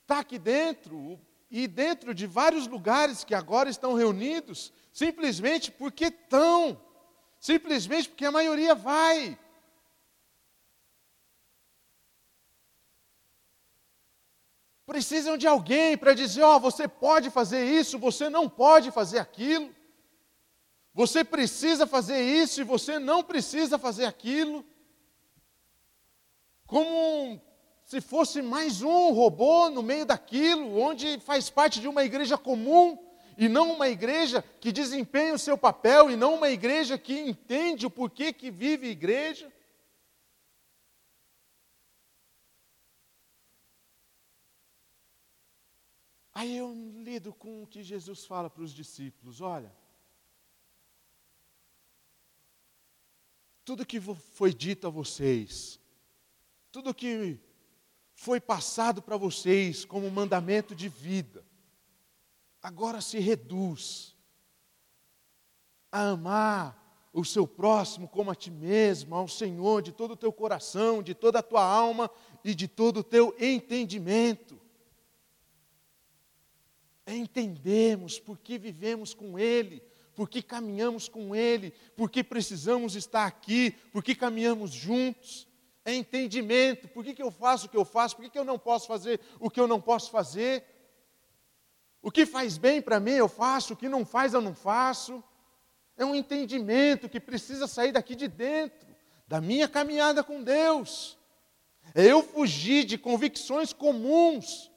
está 0.00 0.20
aqui 0.20 0.38
dentro, 0.38 1.20
e 1.54 1.68
dentro 1.68 2.14
de 2.14 2.26
vários 2.26 2.66
lugares 2.66 3.24
que 3.24 3.34
agora 3.34 3.68
estão 3.68 3.92
reunidos, 3.92 4.72
simplesmente 4.90 5.70
porque 5.70 6.06
estão, 6.06 6.80
simplesmente 7.38 8.08
porque 8.08 8.24
a 8.24 8.30
maioria 8.30 8.74
vai. 8.74 9.38
Precisam 14.86 15.36
de 15.36 15.46
alguém 15.46 15.94
para 15.98 16.14
dizer: 16.14 16.42
ó, 16.42 16.56
oh, 16.56 16.60
você 16.60 16.88
pode 16.88 17.28
fazer 17.28 17.62
isso, 17.66 17.98
você 17.98 18.30
não 18.30 18.48
pode 18.48 18.90
fazer 18.90 19.18
aquilo. 19.18 19.74
Você 20.94 21.22
precisa 21.22 21.86
fazer 21.86 22.22
isso 22.22 22.62
e 22.62 22.64
você 22.64 22.98
não 22.98 23.22
precisa 23.22 23.78
fazer 23.78 24.06
aquilo. 24.06 24.64
Como 26.66 27.38
se 27.92 28.00
fosse 28.00 28.40
mais 28.40 28.80
um 28.80 29.12
robô 29.12 29.68
no 29.68 29.82
meio 29.82 30.06
daquilo, 30.06 30.78
onde 30.80 31.20
faz 31.20 31.50
parte 31.50 31.78
de 31.78 31.86
uma 31.86 32.02
igreja 32.02 32.38
comum 32.38 32.98
e 33.36 33.50
não 33.50 33.70
uma 33.74 33.86
igreja 33.86 34.40
que 34.62 34.72
desempenha 34.72 35.34
o 35.34 35.38
seu 35.38 35.58
papel 35.58 36.10
e 36.10 36.16
não 36.16 36.36
uma 36.36 36.48
igreja 36.48 36.96
que 36.96 37.12
entende 37.20 37.84
o 37.84 37.90
porquê 37.90 38.32
que 38.32 38.50
vive 38.50 38.88
igreja. 38.88 39.52
Aí 46.32 46.56
eu 46.56 46.72
lido 47.04 47.34
com 47.34 47.62
o 47.62 47.66
que 47.66 47.82
Jesus 47.82 48.24
fala 48.24 48.48
para 48.48 48.62
os 48.62 48.72
discípulos: 48.72 49.42
olha, 49.42 49.70
tudo 53.66 53.84
que 53.84 54.00
foi 54.00 54.54
dito 54.54 54.86
a 54.86 54.90
vocês, 54.90 55.78
tudo 56.70 56.94
que 56.94 57.51
foi 58.22 58.40
passado 58.40 59.02
para 59.02 59.16
vocês 59.16 59.84
como 59.84 60.08
mandamento 60.08 60.76
de 60.76 60.88
vida, 60.88 61.44
agora 62.62 63.00
se 63.00 63.18
reduz 63.18 64.16
a 65.90 66.10
amar 66.10 67.10
o 67.12 67.24
seu 67.24 67.48
próximo 67.48 68.06
como 68.06 68.30
a 68.30 68.36
ti 68.36 68.48
mesmo, 68.48 69.16
ao 69.16 69.26
Senhor 69.26 69.82
de 69.82 69.90
todo 69.90 70.12
o 70.12 70.16
teu 70.16 70.32
coração, 70.32 71.02
de 71.02 71.16
toda 71.16 71.40
a 71.40 71.42
tua 71.42 71.64
alma 71.64 72.08
e 72.44 72.54
de 72.54 72.68
todo 72.68 72.98
o 72.98 73.02
teu 73.02 73.34
entendimento. 73.40 74.56
É 77.04 77.14
por 78.24 78.38
que 78.38 78.56
vivemos 78.56 79.12
com 79.12 79.36
Ele, 79.36 79.82
porque 80.14 80.42
caminhamos 80.42 81.08
com 81.08 81.34
Ele, 81.34 81.72
porque 81.96 82.22
precisamos 82.22 82.94
estar 82.94 83.26
aqui, 83.26 83.72
porque 83.90 84.14
caminhamos 84.14 84.70
juntos. 84.70 85.50
É 85.84 85.94
entendimento, 85.94 86.88
por 86.88 87.04
que, 87.04 87.14
que 87.14 87.22
eu 87.22 87.30
faço 87.30 87.66
o 87.66 87.68
que 87.68 87.76
eu 87.76 87.84
faço, 87.84 88.16
por 88.16 88.22
que, 88.22 88.30
que 88.30 88.38
eu 88.38 88.44
não 88.44 88.58
posso 88.58 88.86
fazer 88.86 89.20
o 89.40 89.50
que 89.50 89.60
eu 89.60 89.66
não 89.66 89.80
posso 89.80 90.10
fazer. 90.10 90.64
O 92.00 92.10
que 92.10 92.26
faz 92.26 92.58
bem 92.58 92.80
para 92.80 93.00
mim 93.00 93.12
eu 93.12 93.28
faço, 93.28 93.74
o 93.74 93.76
que 93.76 93.88
não 93.88 94.04
faz 94.04 94.34
eu 94.34 94.40
não 94.40 94.54
faço. 94.54 95.22
É 95.96 96.04
um 96.04 96.14
entendimento 96.14 97.08
que 97.08 97.20
precisa 97.20 97.66
sair 97.66 97.92
daqui 97.92 98.14
de 98.14 98.28
dentro, 98.28 98.88
da 99.26 99.40
minha 99.40 99.68
caminhada 99.68 100.22
com 100.22 100.42
Deus. 100.42 101.18
É 101.94 102.04
eu 102.04 102.22
fugir 102.22 102.84
de 102.84 102.96
convicções 102.96 103.72
comuns 103.72 104.72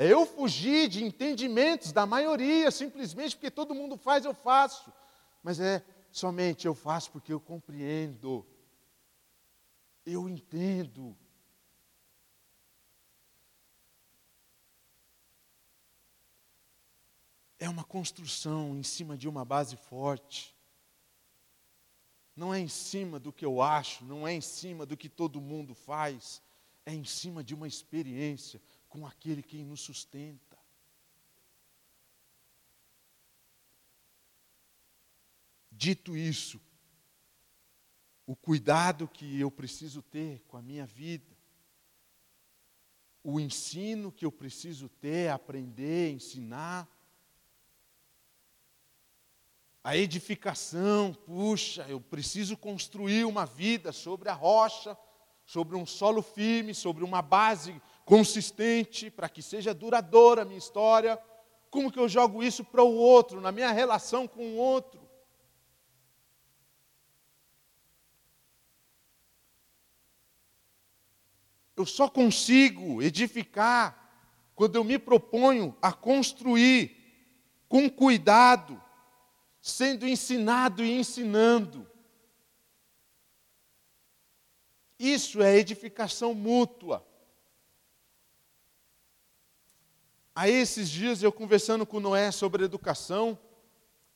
é 0.00 0.06
eu 0.06 0.24
fugir 0.24 0.88
de 0.88 1.02
entendimentos 1.02 1.90
da 1.90 2.06
maioria, 2.06 2.70
simplesmente 2.70 3.34
porque 3.34 3.50
todo 3.50 3.74
mundo 3.74 3.96
faz, 3.96 4.24
eu 4.24 4.32
faço. 4.32 4.92
Mas 5.42 5.58
é 5.58 5.82
somente 6.12 6.68
eu 6.68 6.74
faço 6.76 7.10
porque 7.10 7.32
eu 7.32 7.40
compreendo. 7.40 8.46
Eu 10.10 10.26
entendo. 10.26 11.14
É 17.58 17.68
uma 17.68 17.84
construção 17.84 18.74
em 18.74 18.82
cima 18.82 19.18
de 19.18 19.28
uma 19.28 19.44
base 19.44 19.76
forte. 19.76 20.56
Não 22.34 22.54
é 22.54 22.58
em 22.58 22.68
cima 22.68 23.20
do 23.20 23.30
que 23.30 23.44
eu 23.44 23.60
acho, 23.60 24.02
não 24.04 24.26
é 24.26 24.32
em 24.32 24.40
cima 24.40 24.86
do 24.86 24.96
que 24.96 25.10
todo 25.10 25.42
mundo 25.42 25.74
faz, 25.74 26.40
é 26.86 26.94
em 26.94 27.04
cima 27.04 27.44
de 27.44 27.54
uma 27.54 27.66
experiência, 27.68 28.62
com 28.88 29.06
aquele 29.06 29.42
que 29.42 29.62
nos 29.62 29.80
sustenta. 29.80 30.56
Dito 35.70 36.16
isso, 36.16 36.58
o 38.28 38.36
cuidado 38.36 39.08
que 39.08 39.40
eu 39.40 39.50
preciso 39.50 40.02
ter 40.02 40.44
com 40.46 40.58
a 40.58 40.60
minha 40.60 40.84
vida, 40.84 41.34
o 43.24 43.40
ensino 43.40 44.12
que 44.12 44.22
eu 44.22 44.30
preciso 44.30 44.86
ter, 44.86 45.30
aprender, 45.30 46.12
ensinar, 46.12 46.86
a 49.82 49.96
edificação, 49.96 51.14
puxa, 51.14 51.86
eu 51.88 51.98
preciso 51.98 52.54
construir 52.54 53.24
uma 53.24 53.46
vida 53.46 53.92
sobre 53.92 54.28
a 54.28 54.34
rocha, 54.34 54.94
sobre 55.46 55.74
um 55.74 55.86
solo 55.86 56.20
firme, 56.20 56.74
sobre 56.74 57.04
uma 57.04 57.22
base 57.22 57.80
consistente, 58.04 59.10
para 59.10 59.30
que 59.30 59.40
seja 59.40 59.72
duradoura 59.72 60.42
a 60.42 60.44
minha 60.44 60.58
história. 60.58 61.18
Como 61.70 61.90
que 61.90 61.98
eu 61.98 62.06
jogo 62.06 62.42
isso 62.42 62.62
para 62.62 62.82
o 62.82 62.94
outro, 62.94 63.40
na 63.40 63.50
minha 63.50 63.72
relação 63.72 64.28
com 64.28 64.50
o 64.50 64.56
outro? 64.56 65.07
Eu 71.78 71.86
só 71.86 72.08
consigo 72.08 73.00
edificar 73.00 74.10
quando 74.56 74.74
eu 74.74 74.82
me 74.82 74.98
proponho 74.98 75.76
a 75.80 75.92
construir 75.92 76.96
com 77.68 77.88
cuidado, 77.88 78.82
sendo 79.60 80.04
ensinado 80.04 80.84
e 80.84 80.90
ensinando. 80.90 81.88
Isso 84.98 85.40
é 85.40 85.56
edificação 85.56 86.34
mútua. 86.34 87.06
Aí 90.34 90.52
esses 90.52 90.90
dias 90.90 91.22
eu 91.22 91.30
conversando 91.30 91.86
com 91.86 91.98
o 91.98 92.00
Noé 92.00 92.32
sobre 92.32 92.64
educação, 92.64 93.38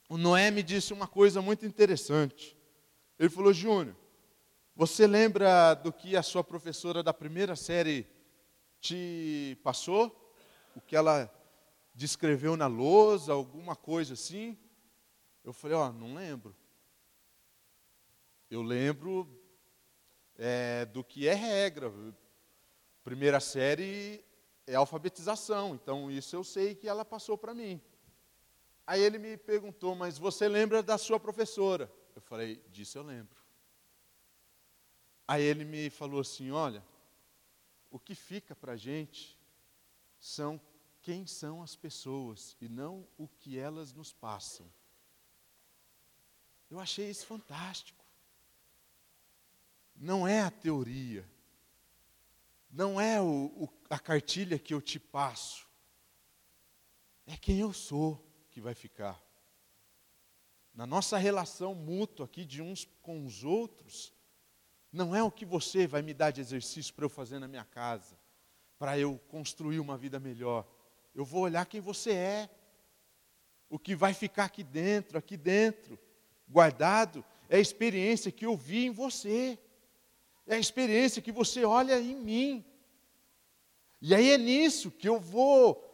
o 0.08 0.18
Noé 0.18 0.50
me 0.50 0.64
disse 0.64 0.92
uma 0.92 1.06
coisa 1.06 1.40
muito 1.40 1.64
interessante. 1.64 2.56
Ele 3.20 3.30
falou: 3.30 3.52
Júnior, 3.52 3.94
você 4.74 5.06
lembra 5.06 5.74
do 5.74 5.92
que 5.92 6.16
a 6.16 6.22
sua 6.22 6.42
professora 6.42 7.02
da 7.02 7.12
primeira 7.12 7.54
série 7.54 8.08
te 8.80 9.58
passou? 9.62 10.34
O 10.74 10.80
que 10.80 10.96
ela 10.96 11.30
descreveu 11.94 12.56
na 12.56 12.66
lousa, 12.66 13.32
alguma 13.32 13.76
coisa 13.76 14.14
assim? 14.14 14.58
Eu 15.44 15.52
falei, 15.52 15.76
ó, 15.76 15.88
oh, 15.88 15.92
não 15.92 16.14
lembro. 16.14 16.56
Eu 18.50 18.62
lembro 18.62 19.28
é, 20.36 20.86
do 20.86 21.04
que 21.04 21.28
é 21.28 21.34
regra. 21.34 21.92
Primeira 23.04 23.40
série 23.40 24.24
é 24.66 24.74
alfabetização, 24.74 25.74
então 25.74 26.10
isso 26.10 26.34
eu 26.34 26.44
sei 26.44 26.74
que 26.74 26.88
ela 26.88 27.04
passou 27.04 27.36
para 27.36 27.54
mim. 27.54 27.80
Aí 28.86 29.02
ele 29.02 29.18
me 29.18 29.36
perguntou, 29.36 29.94
mas 29.94 30.16
você 30.16 30.48
lembra 30.48 30.82
da 30.82 30.96
sua 30.96 31.20
professora? 31.20 31.92
Eu 32.14 32.22
falei, 32.22 32.62
disso 32.70 32.96
eu 32.96 33.02
lembro. 33.02 33.41
Aí 35.32 35.44
ele 35.44 35.64
me 35.64 35.88
falou 35.88 36.20
assim: 36.20 36.50
olha, 36.50 36.84
o 37.90 37.98
que 37.98 38.14
fica 38.14 38.54
para 38.54 38.72
a 38.72 38.76
gente 38.76 39.40
são 40.20 40.60
quem 41.00 41.26
são 41.26 41.62
as 41.62 41.74
pessoas 41.74 42.54
e 42.60 42.68
não 42.68 43.08
o 43.16 43.26
que 43.26 43.58
elas 43.58 43.94
nos 43.94 44.12
passam. 44.12 44.70
Eu 46.68 46.78
achei 46.78 47.08
isso 47.08 47.24
fantástico. 47.24 48.04
Não 49.96 50.28
é 50.28 50.42
a 50.42 50.50
teoria, 50.50 51.26
não 52.70 53.00
é 53.00 53.18
o, 53.18 53.46
o, 53.56 53.68
a 53.88 53.98
cartilha 53.98 54.58
que 54.58 54.74
eu 54.74 54.82
te 54.82 55.00
passo, 55.00 55.66
é 57.24 57.38
quem 57.38 57.58
eu 57.58 57.72
sou 57.72 58.22
que 58.50 58.60
vai 58.60 58.74
ficar. 58.74 59.18
Na 60.74 60.86
nossa 60.86 61.16
relação 61.16 61.74
mútua 61.74 62.26
aqui 62.26 62.44
de 62.44 62.60
uns 62.60 62.84
com 63.00 63.24
os 63.24 63.44
outros, 63.44 64.12
não 64.92 65.16
é 65.16 65.22
o 65.22 65.30
que 65.30 65.46
você 65.46 65.86
vai 65.86 66.02
me 66.02 66.12
dar 66.12 66.30
de 66.30 66.40
exercício 66.42 66.92
para 66.92 67.06
eu 67.06 67.08
fazer 67.08 67.38
na 67.38 67.48
minha 67.48 67.64
casa, 67.64 68.14
para 68.78 68.98
eu 68.98 69.18
construir 69.28 69.80
uma 69.80 69.96
vida 69.96 70.20
melhor. 70.20 70.68
Eu 71.14 71.24
vou 71.24 71.42
olhar 71.42 71.64
quem 71.64 71.80
você 71.80 72.12
é, 72.12 72.50
o 73.70 73.78
que 73.78 73.96
vai 73.96 74.12
ficar 74.12 74.44
aqui 74.44 74.62
dentro, 74.62 75.16
aqui 75.16 75.34
dentro, 75.34 75.98
guardado, 76.46 77.24
é 77.48 77.56
a 77.56 77.60
experiência 77.60 78.30
que 78.30 78.44
eu 78.44 78.54
vi 78.54 78.86
em 78.86 78.90
você, 78.90 79.58
é 80.46 80.56
a 80.56 80.58
experiência 80.58 81.22
que 81.22 81.32
você 81.32 81.64
olha 81.64 81.98
em 81.98 82.14
mim. 82.14 82.64
E 83.98 84.14
aí 84.14 84.30
é 84.30 84.36
nisso 84.36 84.90
que 84.90 85.08
eu 85.08 85.18
vou 85.18 85.88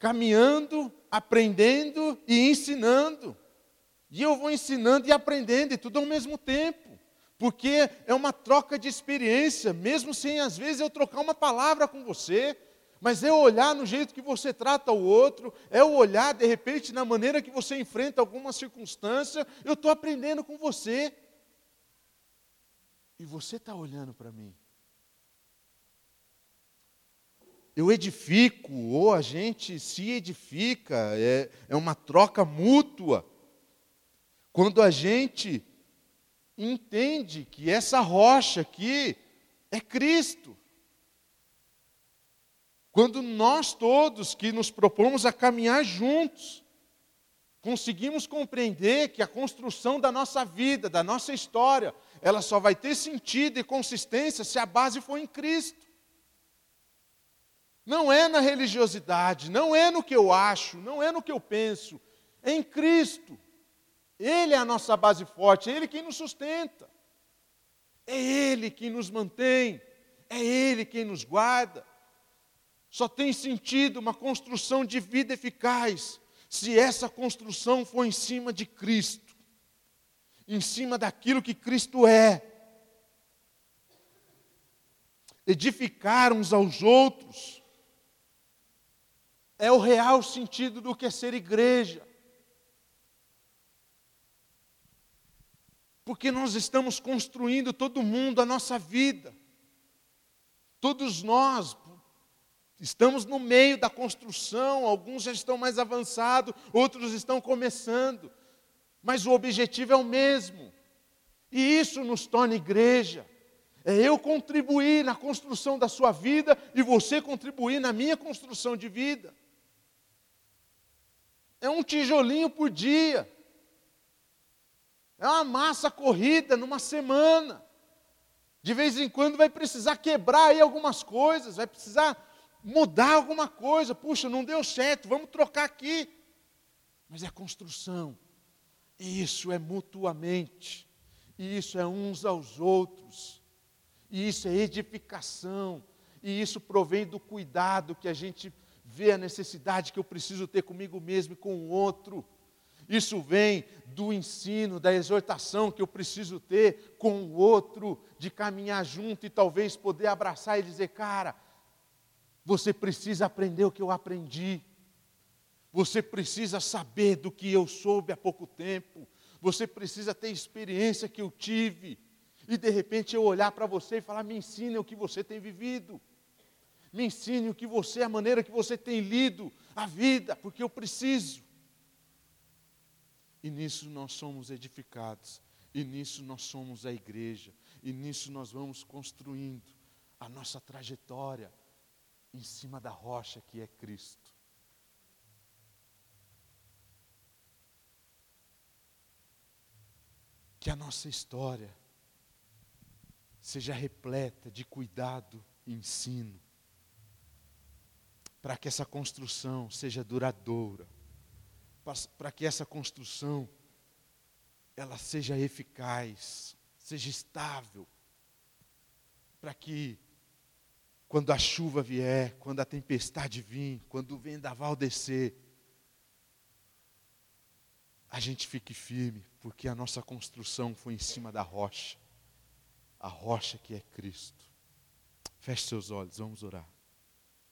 caminhando, 0.00 0.92
aprendendo 1.08 2.18
e 2.26 2.50
ensinando. 2.50 3.36
E 4.10 4.20
eu 4.22 4.34
vou 4.34 4.50
ensinando 4.50 5.06
e 5.06 5.12
aprendendo, 5.12 5.72
e 5.72 5.78
tudo 5.78 6.00
ao 6.00 6.06
mesmo 6.06 6.36
tempo 6.36 6.89
porque 7.40 7.88
é 8.06 8.12
uma 8.12 8.34
troca 8.34 8.78
de 8.78 8.86
experiência, 8.86 9.72
mesmo 9.72 10.12
sem 10.12 10.40
às 10.40 10.58
vezes 10.58 10.78
eu 10.78 10.90
trocar 10.90 11.22
uma 11.22 11.34
palavra 11.34 11.88
com 11.88 12.04
você, 12.04 12.54
mas 13.00 13.24
é 13.24 13.32
olhar 13.32 13.74
no 13.74 13.86
jeito 13.86 14.12
que 14.12 14.20
você 14.20 14.52
trata 14.52 14.92
o 14.92 15.02
outro, 15.02 15.50
é 15.70 15.82
olhar 15.82 16.34
de 16.34 16.44
repente 16.44 16.92
na 16.92 17.02
maneira 17.02 17.40
que 17.40 17.50
você 17.50 17.80
enfrenta 17.80 18.20
alguma 18.20 18.52
circunstância, 18.52 19.46
eu 19.64 19.72
estou 19.72 19.90
aprendendo 19.90 20.44
com 20.44 20.58
você. 20.58 21.14
E 23.18 23.24
você 23.24 23.56
está 23.56 23.74
olhando 23.74 24.12
para 24.12 24.30
mim. 24.30 24.54
Eu 27.74 27.90
edifico, 27.90 28.70
ou 28.70 29.14
a 29.14 29.22
gente 29.22 29.80
se 29.80 30.10
edifica, 30.10 31.14
é, 31.16 31.50
é 31.70 31.74
uma 31.74 31.94
troca 31.94 32.44
mútua. 32.44 33.24
Quando 34.52 34.82
a 34.82 34.90
gente 34.90 35.64
entende 36.64 37.46
que 37.50 37.70
essa 37.70 38.00
rocha 38.00 38.60
aqui 38.60 39.16
é 39.70 39.80
Cristo. 39.80 40.56
Quando 42.92 43.22
nós 43.22 43.72
todos 43.72 44.34
que 44.34 44.52
nos 44.52 44.70
propomos 44.70 45.24
a 45.24 45.32
caminhar 45.32 45.84
juntos, 45.84 46.62
conseguimos 47.62 48.26
compreender 48.26 49.08
que 49.08 49.22
a 49.22 49.26
construção 49.26 49.98
da 49.98 50.12
nossa 50.12 50.44
vida, 50.44 50.90
da 50.90 51.02
nossa 51.02 51.32
história, 51.32 51.94
ela 52.20 52.42
só 52.42 52.58
vai 52.58 52.74
ter 52.74 52.94
sentido 52.94 53.58
e 53.58 53.64
consistência 53.64 54.44
se 54.44 54.58
a 54.58 54.66
base 54.66 55.00
for 55.00 55.18
em 55.18 55.26
Cristo. 55.26 55.88
Não 57.86 58.12
é 58.12 58.28
na 58.28 58.40
religiosidade, 58.40 59.50
não 59.50 59.74
é 59.74 59.90
no 59.90 60.02
que 60.02 60.14
eu 60.14 60.32
acho, 60.32 60.76
não 60.78 61.02
é 61.02 61.10
no 61.10 61.22
que 61.22 61.32
eu 61.32 61.40
penso, 61.40 62.00
é 62.42 62.52
em 62.52 62.62
Cristo. 62.62 63.38
Ele 64.20 64.52
é 64.52 64.58
a 64.58 64.66
nossa 64.66 64.98
base 64.98 65.24
forte, 65.24 65.70
é 65.70 65.76
Ele 65.76 65.88
quem 65.88 66.02
nos 66.02 66.16
sustenta, 66.16 66.90
é 68.06 68.20
Ele 68.20 68.70
quem 68.70 68.90
nos 68.90 69.08
mantém, 69.08 69.80
é 70.28 70.38
Ele 70.38 70.84
quem 70.84 71.06
nos 71.06 71.24
guarda. 71.24 71.82
Só 72.90 73.08
tem 73.08 73.32
sentido 73.32 73.98
uma 73.98 74.12
construção 74.12 74.84
de 74.84 75.00
vida 75.00 75.32
eficaz 75.32 76.20
se 76.50 76.78
essa 76.78 77.08
construção 77.08 77.86
for 77.86 78.04
em 78.04 78.12
cima 78.12 78.52
de 78.52 78.66
Cristo, 78.66 79.34
em 80.46 80.60
cima 80.60 80.98
daquilo 80.98 81.40
que 81.40 81.54
Cristo 81.54 82.06
é. 82.06 82.42
Edificar 85.46 86.30
uns 86.30 86.52
aos 86.52 86.82
outros 86.82 87.62
é 89.58 89.72
o 89.72 89.78
real 89.78 90.22
sentido 90.22 90.82
do 90.82 90.94
que 90.94 91.06
é 91.06 91.10
ser 91.10 91.32
igreja. 91.32 92.06
Porque 96.10 96.32
nós 96.32 96.56
estamos 96.56 96.98
construindo 96.98 97.72
todo 97.72 98.02
mundo 98.02 98.42
a 98.42 98.44
nossa 98.44 98.76
vida. 98.80 99.32
Todos 100.80 101.22
nós 101.22 101.76
estamos 102.80 103.24
no 103.24 103.38
meio 103.38 103.78
da 103.78 103.88
construção, 103.88 104.86
alguns 104.86 105.22
já 105.22 105.30
estão 105.30 105.56
mais 105.56 105.78
avançados, 105.78 106.52
outros 106.72 107.12
estão 107.12 107.40
começando, 107.40 108.28
mas 109.00 109.24
o 109.24 109.30
objetivo 109.30 109.92
é 109.92 109.96
o 109.96 110.02
mesmo. 110.02 110.72
E 111.48 111.78
isso 111.78 112.02
nos 112.02 112.26
torna 112.26 112.56
igreja. 112.56 113.24
É 113.84 113.94
eu 113.94 114.18
contribuir 114.18 115.04
na 115.04 115.14
construção 115.14 115.78
da 115.78 115.86
sua 115.86 116.10
vida 116.10 116.58
e 116.74 116.82
você 116.82 117.22
contribuir 117.22 117.78
na 117.78 117.92
minha 117.92 118.16
construção 118.16 118.76
de 118.76 118.88
vida. 118.88 119.32
É 121.60 121.70
um 121.70 121.84
tijolinho 121.84 122.50
por 122.50 122.68
dia. 122.68 123.30
É 125.20 125.26
uma 125.26 125.44
massa 125.44 125.90
corrida 125.90 126.56
numa 126.56 126.78
semana. 126.78 127.62
De 128.62 128.72
vez 128.72 128.96
em 128.96 129.06
quando 129.06 129.36
vai 129.36 129.50
precisar 129.50 129.98
quebrar 129.98 130.46
aí 130.46 130.60
algumas 130.60 131.02
coisas, 131.02 131.56
vai 131.56 131.66
precisar 131.66 132.16
mudar 132.64 133.12
alguma 133.16 133.46
coisa. 133.46 133.94
Puxa, 133.94 134.30
não 134.30 134.42
deu 134.42 134.64
certo, 134.64 135.06
vamos 135.06 135.28
trocar 135.28 135.64
aqui. 135.64 136.08
Mas 137.06 137.22
é 137.22 137.28
construção. 137.28 138.18
E 138.98 139.22
isso 139.22 139.52
é 139.52 139.58
mutuamente. 139.58 140.88
E 141.38 141.58
isso 141.58 141.78
é 141.78 141.86
uns 141.86 142.24
aos 142.24 142.58
outros. 142.58 143.42
E 144.10 144.26
isso 144.26 144.48
é 144.48 144.54
edificação. 144.54 145.84
E 146.22 146.40
isso 146.40 146.58
provém 146.58 147.06
do 147.06 147.20
cuidado 147.20 147.94
que 147.94 148.08
a 148.08 148.14
gente 148.14 148.50
vê 148.86 149.12
a 149.12 149.18
necessidade 149.18 149.92
que 149.92 149.98
eu 149.98 150.04
preciso 150.04 150.48
ter 150.48 150.62
comigo 150.62 150.98
mesmo 150.98 151.34
e 151.34 151.36
com 151.36 151.54
o 151.56 151.68
outro. 151.68 152.24
Isso 152.90 153.20
vem 153.20 153.64
do 153.86 154.12
ensino, 154.12 154.80
da 154.80 154.92
exortação 154.92 155.70
que 155.70 155.80
eu 155.80 155.86
preciso 155.86 156.40
ter 156.40 156.96
com 156.98 157.22
o 157.22 157.34
outro, 157.34 158.02
de 158.18 158.28
caminhar 158.32 158.84
junto 158.84 159.24
e 159.24 159.30
talvez 159.30 159.76
poder 159.76 160.08
abraçar 160.08 160.58
e 160.58 160.62
dizer: 160.64 160.88
cara, 160.88 161.36
você 162.44 162.72
precisa 162.72 163.26
aprender 163.26 163.64
o 163.64 163.70
que 163.70 163.80
eu 163.80 163.92
aprendi. 163.92 164.60
Você 165.72 166.02
precisa 166.02 166.58
saber 166.58 167.14
do 167.14 167.30
que 167.30 167.52
eu 167.52 167.64
soube 167.64 168.12
há 168.12 168.16
pouco 168.16 168.44
tempo. 168.44 169.06
Você 169.40 169.68
precisa 169.68 170.12
ter 170.12 170.30
experiência 170.30 171.08
que 171.08 171.22
eu 171.22 171.30
tive. 171.30 171.96
E 172.48 172.58
de 172.58 172.70
repente 172.70 173.14
eu 173.14 173.22
olhar 173.22 173.52
para 173.52 173.66
você 173.66 173.98
e 173.98 174.02
falar: 174.02 174.24
me 174.24 174.36
ensine 174.36 174.76
o 174.76 174.82
que 174.82 174.96
você 174.96 175.22
tem 175.22 175.38
vivido. 175.38 176.00
Me 176.92 177.04
ensine 177.04 177.50
o 177.50 177.54
que 177.54 177.68
você, 177.68 178.02
a 178.02 178.08
maneira 178.08 178.42
que 178.42 178.50
você 178.50 178.76
tem 178.76 178.98
lido 178.98 179.52
a 179.76 179.86
vida, 179.86 180.34
porque 180.34 180.60
eu 180.60 180.68
preciso. 180.68 181.49
E 183.42 183.50
nisso 183.50 183.88
nós 183.88 184.12
somos 184.12 184.50
edificados, 184.50 185.40
e 185.72 185.84
nisso 185.84 186.22
nós 186.22 186.42
somos 186.42 186.84
a 186.84 186.92
igreja, 186.92 187.54
e 187.82 187.92
nisso 187.92 188.30
nós 188.30 188.50
vamos 188.50 188.82
construindo 188.84 189.72
a 190.18 190.28
nossa 190.28 190.60
trajetória 190.60 191.52
em 192.34 192.42
cima 192.42 192.80
da 192.80 192.90
rocha 192.90 193.40
que 193.40 193.60
é 193.60 193.66
Cristo. 193.66 194.30
Que 200.58 200.70
a 200.70 200.76
nossa 200.76 201.08
história 201.08 201.74
seja 203.40 203.72
repleta 203.72 204.50
de 204.50 204.64
cuidado 204.64 205.42
e 205.66 205.72
ensino, 205.72 206.38
para 208.42 208.56
que 208.56 208.68
essa 208.68 208.84
construção 208.84 209.70
seja 209.70 210.04
duradoura, 210.04 210.86
para 212.16 212.32
que 212.32 212.46
essa 212.46 212.64
construção 212.64 213.48
ela 214.76 214.96
seja 214.96 215.38
eficaz, 215.38 216.56
seja 216.78 217.10
estável, 217.10 217.86
para 219.40 219.52
que 219.52 219.98
quando 221.08 221.32
a 221.32 221.38
chuva 221.38 221.82
vier, 221.82 222.36
quando 222.38 222.60
a 222.60 222.64
tempestade 222.64 223.42
vir, 223.42 223.82
quando 223.88 224.12
o 224.12 224.18
vendaval 224.18 224.76
descer, 224.76 225.34
a 228.08 228.20
gente 228.20 228.46
fique 228.46 228.72
firme, 228.72 229.26
porque 229.40 229.66
a 229.66 229.74
nossa 229.74 230.00
construção 230.02 230.72
foi 230.72 230.94
em 230.94 230.98
cima 230.98 231.32
da 231.32 231.42
rocha, 231.42 231.98
a 232.98 233.08
rocha 233.08 233.58
que 233.58 233.74
é 233.74 233.80
Cristo. 233.80 234.44
Feche 235.40 235.66
seus 235.66 235.90
olhos, 235.90 236.18
vamos 236.18 236.44
orar. 236.44 236.68